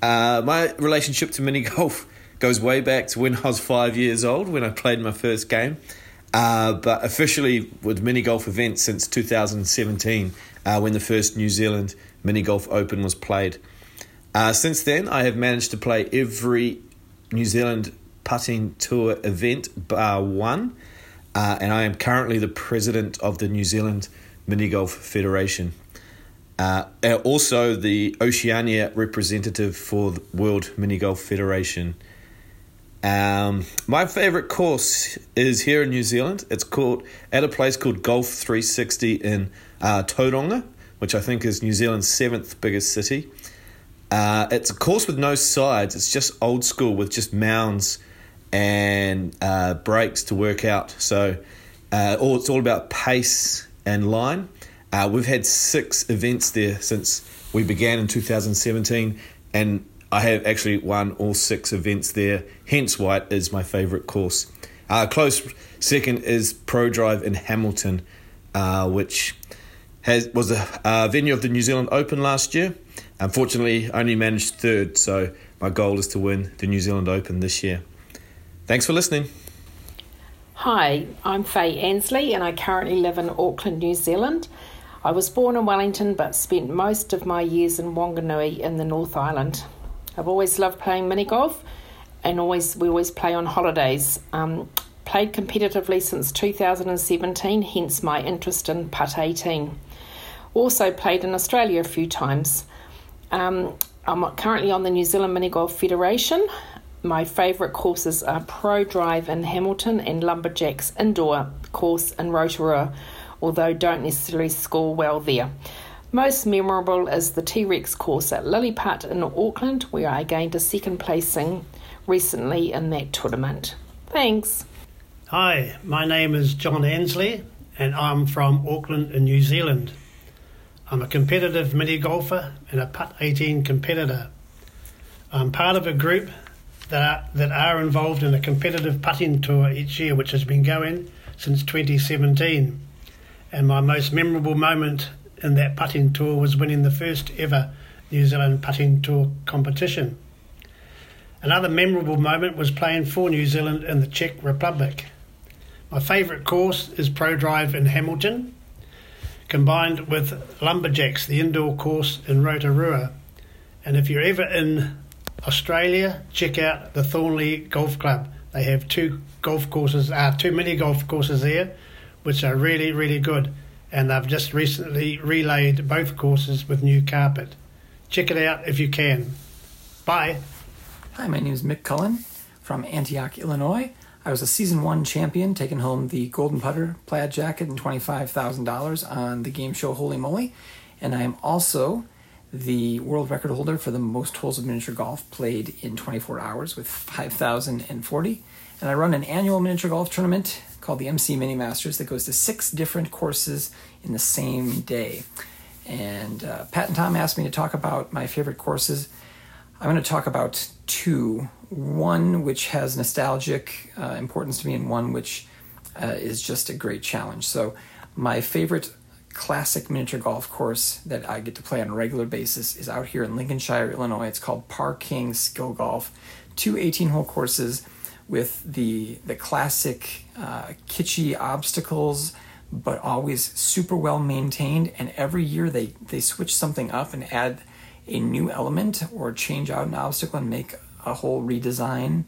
[0.00, 2.06] Uh, my relationship to mini golf
[2.42, 5.48] goes way back to when I was five years old when I played my first
[5.48, 5.76] game.
[6.34, 10.32] Uh, but officially with mini golf events since 2017
[10.66, 13.58] uh, when the first New Zealand Mini Golf Open was played.
[14.34, 16.80] Uh, since then, I have managed to play every
[17.30, 17.92] New Zealand
[18.24, 20.74] putting tour event bar one,
[21.34, 24.08] uh, and I am currently the president of the New Zealand
[24.48, 25.74] Mini Golf Federation.
[26.58, 26.86] Uh,
[27.24, 31.94] also, the Oceania representative for the World Mini Golf Federation.
[33.02, 36.44] Um, my favorite course is here in New Zealand.
[36.50, 40.64] It's called at a place called Golf 360 in uh, Tauranga,
[41.00, 43.28] which I think is New Zealand's seventh biggest city.
[44.10, 45.96] Uh, it's a course with no sides.
[45.96, 47.98] It's just old school with just mounds
[48.52, 50.94] and uh, breaks to work out.
[50.98, 51.38] So
[51.90, 54.48] uh, all it's all about pace and line.
[54.92, 59.18] Uh, we've had six events there since we began in 2017,
[59.54, 62.44] and I have actually won all six events there.
[62.68, 64.52] Hence why it is my favourite course.
[64.90, 65.42] Uh, close
[65.80, 68.02] second is Pro Drive in Hamilton,
[68.54, 69.34] uh, which
[70.02, 72.74] has was a venue of the New Zealand Open last year.
[73.18, 77.40] Unfortunately, I only managed third, so my goal is to win the New Zealand Open
[77.40, 77.82] this year.
[78.66, 79.30] Thanks for listening.
[80.54, 84.48] Hi, I'm Faye Ansley, and I currently live in Auckland, New Zealand.
[85.02, 88.84] I was born in Wellington but spent most of my years in Wanganui in the
[88.84, 89.64] North Island.
[90.16, 91.62] I've always loved playing mini golf,
[92.24, 94.20] and always we always play on holidays.
[94.32, 94.68] Um,
[95.04, 99.78] played competitively since 2017, hence my interest in Putt 18.
[100.54, 102.66] Also played in Australia a few times.
[103.30, 106.46] Um, I'm currently on the New Zealand Mini Golf Federation.
[107.02, 112.92] My favourite courses are Pro Drive in Hamilton and Lumberjacks Indoor course in Rotorua,
[113.40, 115.50] although don't necessarily score well there.
[116.14, 120.60] Most memorable is the T Rex course at Lilliput in Auckland, where I gained a
[120.60, 121.64] second placing
[122.06, 123.76] recently in that tournament.
[124.08, 124.66] Thanks.
[125.28, 127.42] Hi, my name is John Ansley,
[127.78, 129.92] and I'm from Auckland in New Zealand.
[130.90, 134.28] I'm a competitive mini golfer and a Putt 18 competitor.
[135.32, 136.28] I'm part of a group
[136.90, 140.62] that are, that are involved in a competitive putting tour each year, which has been
[140.62, 142.78] going since 2017.
[143.50, 145.08] And my most memorable moment
[145.42, 147.72] in that putting tour was winning the first ever
[148.10, 150.18] New Zealand putting tour competition.
[151.40, 155.06] Another memorable moment was playing for New Zealand in the Czech Republic.
[155.90, 158.54] My favourite course is Pro Drive in Hamilton,
[159.48, 163.12] combined with Lumberjacks, the indoor course in Rotorua.
[163.84, 164.96] And if you're ever in
[165.46, 168.32] Australia, check out the Thornleigh Golf Club.
[168.52, 171.74] They have two golf courses, uh, two mini golf courses there,
[172.22, 173.52] which are really, really good
[173.92, 177.54] and they've just recently relayed both courses with new carpet.
[178.08, 179.32] Check it out if you can.
[180.06, 180.38] Bye.
[181.12, 182.24] Hi, my name is Mick Cullen
[182.62, 183.92] from Antioch, Illinois.
[184.24, 189.16] I was a season one champion, taking home the Golden Putter plaid jacket and $25,000
[189.16, 190.54] on the game show Holy Moly.
[191.00, 192.04] And I am also
[192.52, 196.76] the world record holder for the most holes of miniature golf played in 24 hours
[196.76, 198.44] with 5,040.
[198.80, 202.26] And I run an annual miniature golf tournament called the MC Mini Masters that goes
[202.26, 203.70] to six different courses
[204.02, 205.22] in the same day.
[205.86, 209.08] And uh, Pat and Tom asked me to talk about my favorite courses.
[209.80, 214.90] I'm going to talk about two one which has nostalgic uh, importance to me, and
[214.90, 215.46] one which
[216.00, 217.46] uh, is just a great challenge.
[217.46, 217.74] So,
[218.14, 218.92] my favorite
[219.32, 223.06] classic miniature golf course that I get to play on a regular basis is out
[223.06, 224.26] here in Lincolnshire, Illinois.
[224.26, 226.12] It's called Par King Skill Golf.
[226.54, 227.86] Two 18 hole courses
[228.32, 232.32] with the, the classic uh, kitschy obstacles,
[232.72, 234.90] but always super well maintained.
[234.98, 237.60] And every year they, they switch something up and add
[238.06, 242.24] a new element or change out an obstacle and make a whole redesign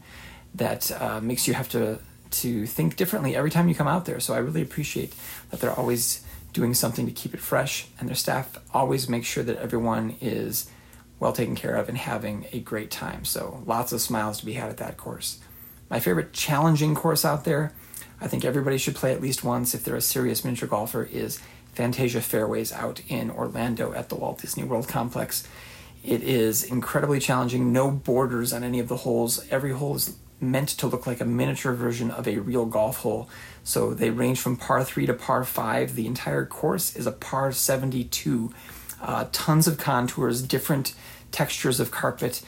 [0.53, 4.19] that uh, makes you have to to think differently every time you come out there.
[4.19, 5.15] So I really appreciate
[5.49, 9.43] that they're always doing something to keep it fresh, and their staff always makes sure
[9.43, 10.69] that everyone is
[11.19, 13.25] well taken care of and having a great time.
[13.25, 15.39] So lots of smiles to be had at that course.
[15.89, 17.73] My favorite challenging course out there,
[18.19, 21.39] I think everybody should play at least once if they're a serious miniature golfer, is
[21.73, 25.47] Fantasia Fairways out in Orlando at the Walt Disney World Complex.
[26.03, 29.45] It is incredibly challenging, no borders on any of the holes.
[29.49, 33.29] Every hole is meant to look like a miniature version of a real golf hole.
[33.63, 35.95] So they range from par 3 to par 5.
[35.95, 38.53] The entire course is a par 72.
[39.01, 40.93] Uh, tons of contours, different
[41.31, 42.41] textures of carpet,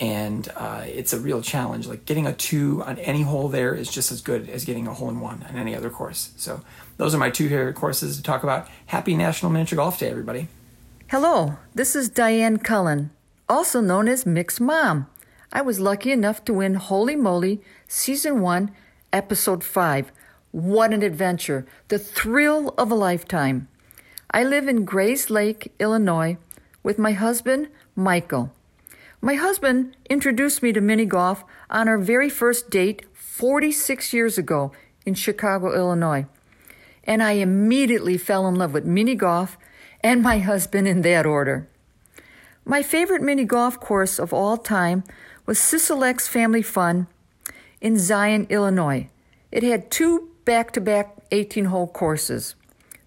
[0.00, 1.86] and uh, it's a real challenge.
[1.86, 4.94] Like getting a 2 on any hole there is just as good as getting a
[4.94, 6.32] hole in 1 on any other course.
[6.36, 6.62] So
[6.96, 8.68] those are my two favorite courses to talk about.
[8.86, 10.48] Happy National Miniature Golf Day, everybody.
[11.08, 13.10] Hello, this is Diane Cullen,
[13.48, 15.06] also known as Mick's Mom.
[15.52, 18.70] I was lucky enough to win Holey Moley Season 1,
[19.12, 20.10] Episode 5.
[20.52, 21.66] What an adventure!
[21.88, 23.68] The thrill of a lifetime.
[24.30, 26.38] I live in Grayslake, Illinois,
[26.82, 28.50] with my husband, Michael.
[29.24, 34.72] My husband introduced me to mini golf on our very first date 46 years ago
[35.06, 36.26] in Chicago, Illinois.
[37.04, 39.56] And I immediately fell in love with mini golf
[40.00, 41.68] and my husband in that order.
[42.64, 45.04] My favorite mini golf course of all time
[45.46, 47.06] was Sisolak's Family Fun
[47.80, 49.08] in Zion, Illinois.
[49.52, 52.56] It had two back to back 18 hole courses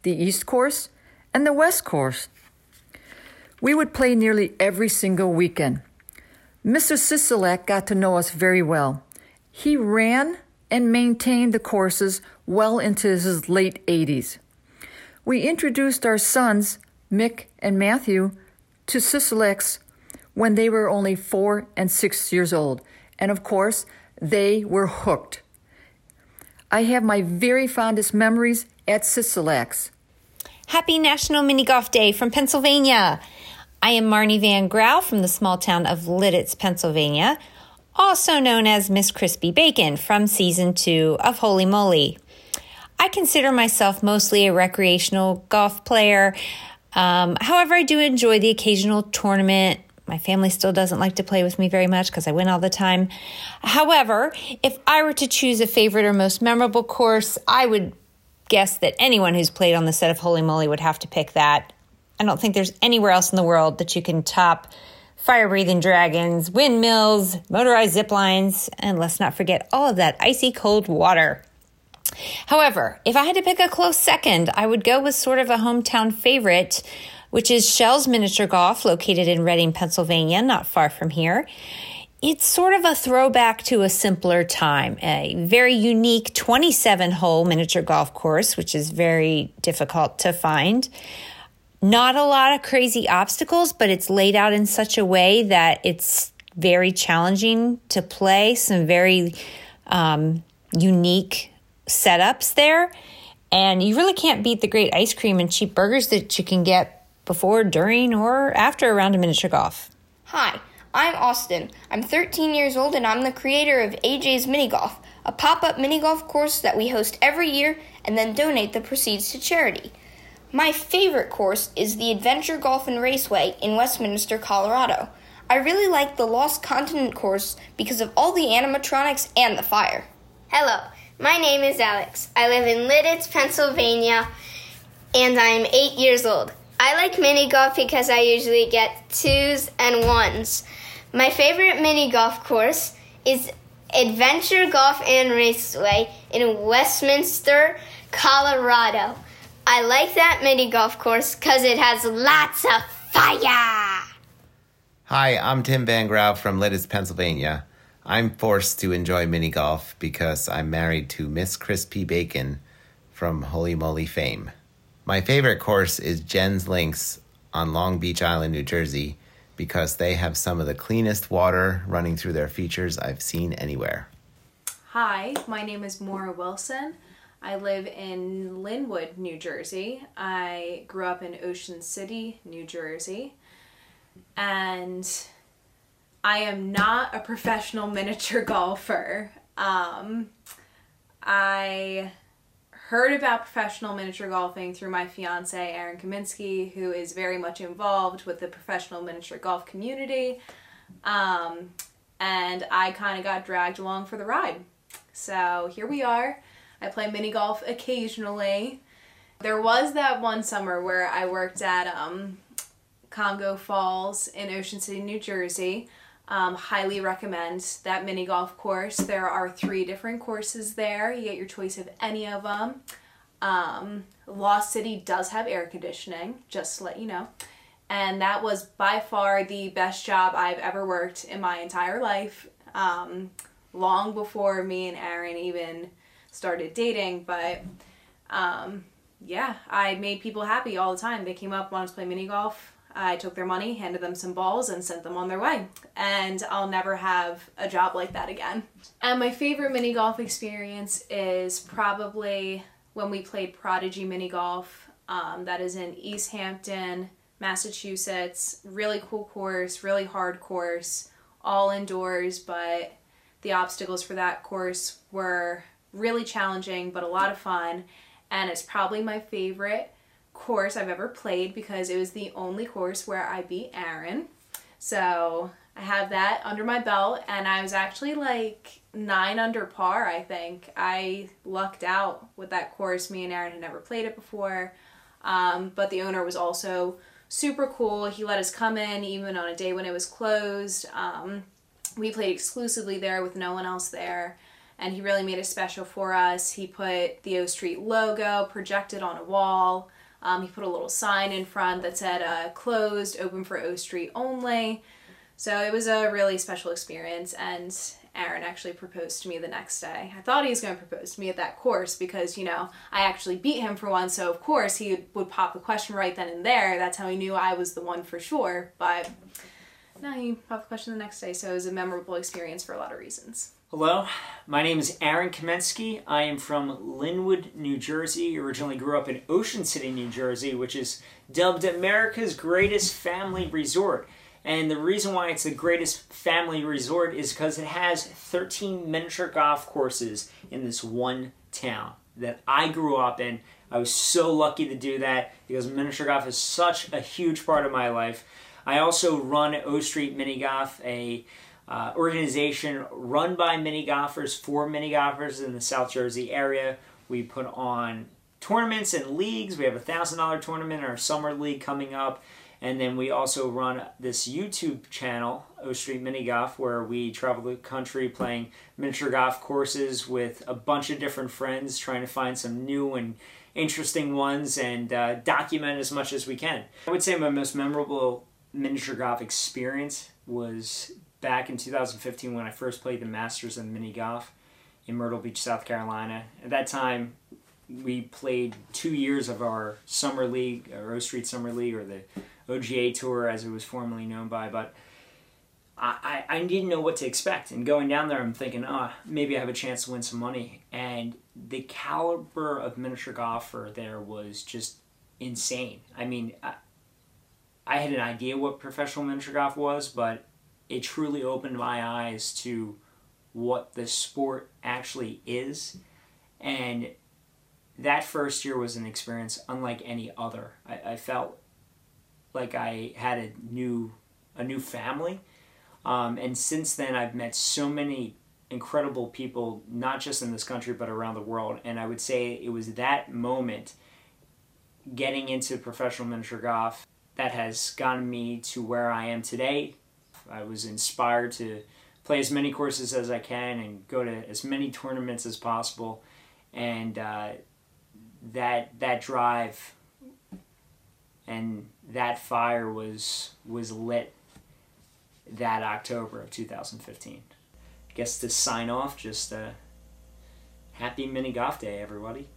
[0.04, 0.88] the East Course
[1.34, 2.30] and the West Course.
[3.60, 5.82] We would play nearly every single weekend.
[6.66, 6.98] Mr.
[6.98, 9.04] Sisolak got to know us very well.
[9.52, 10.40] He ran
[10.72, 14.40] and maintained the courses well into his late 80s.
[15.24, 16.80] We introduced our sons,
[17.12, 18.32] Mick and Matthew,
[18.88, 19.78] to Sisolak's
[20.34, 22.82] when they were only four and six years old.
[23.20, 23.86] And of course,
[24.20, 25.44] they were hooked.
[26.72, 29.92] I have my very fondest memories at Sisolak's.
[30.68, 33.22] Happy National Mini Golf Day from Pennsylvania.
[33.86, 37.38] I am Marnie Van Grau from the small town of Lititz, Pennsylvania,
[37.96, 42.18] also known as Miss Crispy Bacon from season two of Holey Moley.
[42.98, 46.36] I consider myself mostly a recreational golf player.
[46.94, 51.44] Um, however, I do enjoy the occasional tournament my family still doesn't like to play
[51.44, 53.10] with me very much because I win all the time.
[53.62, 57.94] However, if I were to choose a favorite or most memorable course, I would
[58.48, 61.34] guess that anyone who's played on the set of Holey Moley would have to pick
[61.34, 61.72] that.
[62.20, 64.74] I don't think there's anywhere else in the world that you can top
[65.16, 70.52] fire breathing dragons, windmills, motorized zip lines, and let's not forget all of that icy
[70.52, 71.44] cold water.
[72.46, 75.50] However, if I had to pick a close second, I would go with sort of
[75.50, 76.84] a hometown favorite
[77.36, 81.46] which is Shell's Miniature Golf, located in Reading, Pennsylvania, not far from here.
[82.22, 87.82] It's sort of a throwback to a simpler time, a very unique 27 hole miniature
[87.82, 90.88] golf course, which is very difficult to find.
[91.82, 95.80] Not a lot of crazy obstacles, but it's laid out in such a way that
[95.84, 98.56] it's very challenging to play.
[98.56, 99.36] Some very
[99.88, 101.52] um, unique
[101.88, 102.92] setups there.
[103.52, 106.64] And you really can't beat the great ice cream and cheap burgers that you can
[106.64, 109.90] get before, during, or after a round of miniature golf.
[110.26, 110.60] Hi,
[110.94, 111.72] I'm Austin.
[111.92, 115.80] I'm 13 years old and I'm the creator of AJ's Mini Golf, a pop up
[115.80, 119.92] mini golf course that we host every year and then donate the proceeds to charity.
[120.52, 125.10] My favorite course is the Adventure Golf and Raceway in Westminster, Colorado.
[125.50, 130.06] I really like the Lost Continent course because of all the animatronics and the fire.
[130.48, 130.82] Hello,
[131.20, 132.30] my name is Alex.
[132.36, 134.28] I live in Lititz, Pennsylvania,
[135.14, 136.54] and I'm eight years old.
[136.80, 140.64] I like mini golf because I usually get twos and ones.
[141.12, 143.52] My favorite mini golf course is
[143.94, 147.78] Adventure Golf and Raceway in Westminster,
[148.12, 149.16] Colorado.
[149.68, 154.04] I like that mini golf course because it has lots of fire.
[155.06, 157.66] Hi, I'm Tim Van Grau from Lititz, Pennsylvania.
[158.06, 162.60] I'm forced to enjoy mini golf because I'm married to Miss Crispy Bacon
[163.12, 164.52] from Holey Moley fame.
[165.04, 167.20] My favorite course is Jen's Links
[167.52, 169.18] on Long Beach Island, New Jersey,
[169.56, 174.10] because they have some of the cleanest water running through their features I've seen anywhere.
[174.90, 176.94] Hi, my name is Maura Wilson.
[177.42, 180.06] I live in Linwood, New Jersey.
[180.18, 183.36] I grew up in Ocean City, New Jersey.
[184.36, 185.08] And
[186.24, 189.32] I am not a professional miniature golfer.
[189.58, 190.30] Um,
[191.22, 192.12] I
[192.70, 198.26] heard about professional miniature golfing through my fiance, Aaron Kaminsky, who is very much involved
[198.26, 200.40] with the professional miniature golf community.
[201.04, 201.72] Um,
[202.20, 204.64] and I kind of got dragged along for the ride.
[205.14, 206.42] So here we are.
[206.86, 208.80] I play mini golf occasionally.
[209.40, 212.38] There was that one summer where I worked at um,
[213.10, 215.90] Congo Falls in Ocean City, New Jersey.
[216.28, 218.98] Um, highly recommend that mini golf course.
[218.98, 221.12] There are three different courses there.
[221.12, 222.82] You get your choice of any of them.
[223.42, 227.28] Um, Lost City does have air conditioning, just to let you know.
[227.90, 232.48] And that was by far the best job I've ever worked in my entire life.
[232.74, 233.32] Um,
[233.74, 235.90] long before me and Aaron even
[236.36, 237.64] started dating, but
[238.30, 238.84] um,
[239.26, 241.26] yeah, I made people happy all the time.
[241.26, 242.74] They came up, wanted to play mini golf.
[242.98, 245.68] I took their money, handed them some balls, and sent them on their way.
[245.98, 248.64] And I'll never have a job like that again.
[249.02, 252.64] And my favorite mini golf experience is probably
[252.94, 254.90] when we played Prodigy Mini Golf.
[255.10, 257.10] Um, that is in Easthampton,
[257.40, 258.62] Massachusetts.
[258.64, 261.10] Really cool course, really hard course,
[261.42, 262.94] all indoors, but
[263.42, 265.64] the obstacles for that course were
[265.96, 267.86] really challenging, but a lot of fun.
[268.30, 269.92] And it's probably my favorite
[270.34, 274.28] course I've ever played because it was the only course where I beat Aaron.
[274.78, 280.06] So I have that under my belt, and I was actually like nine under par,
[280.06, 280.70] I think.
[280.78, 283.10] I lucked out with that course.
[283.10, 284.74] Me and Aaron had never played it before,
[285.24, 286.98] um, but the owner was also
[287.30, 288.06] super cool.
[288.06, 290.86] He let us come in even on a day when it was closed.
[290.94, 291.44] Um,
[291.98, 294.38] we played exclusively there with no one else there
[294.80, 296.52] and he really made it special for us.
[296.52, 299.90] He put the O Street logo projected on a wall.
[300.22, 303.76] Um, he put a little sign in front that said uh, closed, open for O
[303.76, 304.84] Street only.
[305.38, 307.78] So it was a really special experience, and
[308.16, 310.14] Aaron actually proposed to me the next day.
[310.18, 312.70] I thought he was going to propose to me at that course because, you know,
[312.92, 316.16] I actually beat him for one, so of course he would pop the question right
[316.16, 316.78] then and there.
[316.78, 318.72] That's how he knew I was the one for sure.
[318.78, 319.10] But
[320.02, 322.74] no, he popped the question the next day, so it was a memorable experience for
[322.74, 323.52] a lot of reasons.
[323.72, 324.06] Hello,
[324.46, 326.02] my name is Aaron Kamensky.
[326.06, 328.38] I am from Linwood, New Jersey.
[328.38, 331.02] Originally grew up in Ocean City, New Jersey, which is
[331.32, 334.08] dubbed America's greatest family resort.
[334.44, 339.30] And the reason why it's the greatest family resort is because it has 13 miniature
[339.30, 343.40] golf courses in this one town that I grew up in.
[343.72, 347.66] I was so lucky to do that because miniature golf is such a huge part
[347.66, 348.26] of my life.
[348.66, 351.26] I also run O Street Mini Golf, a
[351.68, 356.78] uh, organization run by mini golfers for mini golfers in the South Jersey area.
[357.10, 358.08] We put on
[358.40, 359.58] tournaments and leagues.
[359.58, 362.24] We have a thousand dollar tournament in our summer league coming up.
[362.62, 367.44] And then we also run this YouTube channel, O Street Mini Golf, where we travel
[367.44, 372.38] the country playing miniature golf courses with a bunch of different friends, trying to find
[372.38, 373.16] some new and
[373.56, 376.64] interesting ones and uh, document as much as we can.
[376.88, 380.92] I would say my most memorable miniature golf experience was
[381.26, 384.32] back in 2015 when I first played the Masters and Mini Golf
[384.86, 386.26] in Myrtle Beach, South Carolina.
[386.44, 387.16] At that time,
[387.68, 392.02] we played two years of our summer league, or O Street Summer League, or the
[392.48, 394.50] OGA Tour as it was formerly known by.
[394.50, 394.76] But
[395.76, 397.50] I, I, I didn't know what to expect.
[397.50, 400.20] And going down there, I'm thinking, oh, maybe I have a chance to win some
[400.20, 400.62] money.
[400.72, 404.76] And the caliber of miniature golfer there was just
[405.20, 405.80] insane.
[405.98, 406.54] I mean, I,
[407.66, 410.28] I had an idea what professional miniature golf was, but
[410.70, 412.78] it truly opened my eyes to
[413.34, 415.78] what the sport actually is.
[416.40, 416.90] And
[417.78, 420.54] that first year was an experience unlike any other.
[420.66, 421.38] I, I felt
[422.34, 423.94] like I had a new
[424.38, 425.22] a new family.
[425.86, 428.18] Um, and since then, I've met so many
[428.50, 431.60] incredible people, not just in this country, but around the world.
[431.64, 433.74] And I would say it was that moment,
[434.94, 436.86] getting into professional miniature golf,
[437.16, 439.76] that has gotten me to where I am today.
[440.30, 441.62] I was inspired to
[442.04, 446.04] play as many courses as I can and go to as many tournaments as possible.
[446.54, 447.30] And uh,
[448.34, 449.74] that that drive
[451.28, 454.14] and that fire was was lit
[455.32, 457.24] that October of 2015.
[457.90, 459.50] I guess to sign off, just uh,
[460.74, 462.28] happy mini golf day, everybody.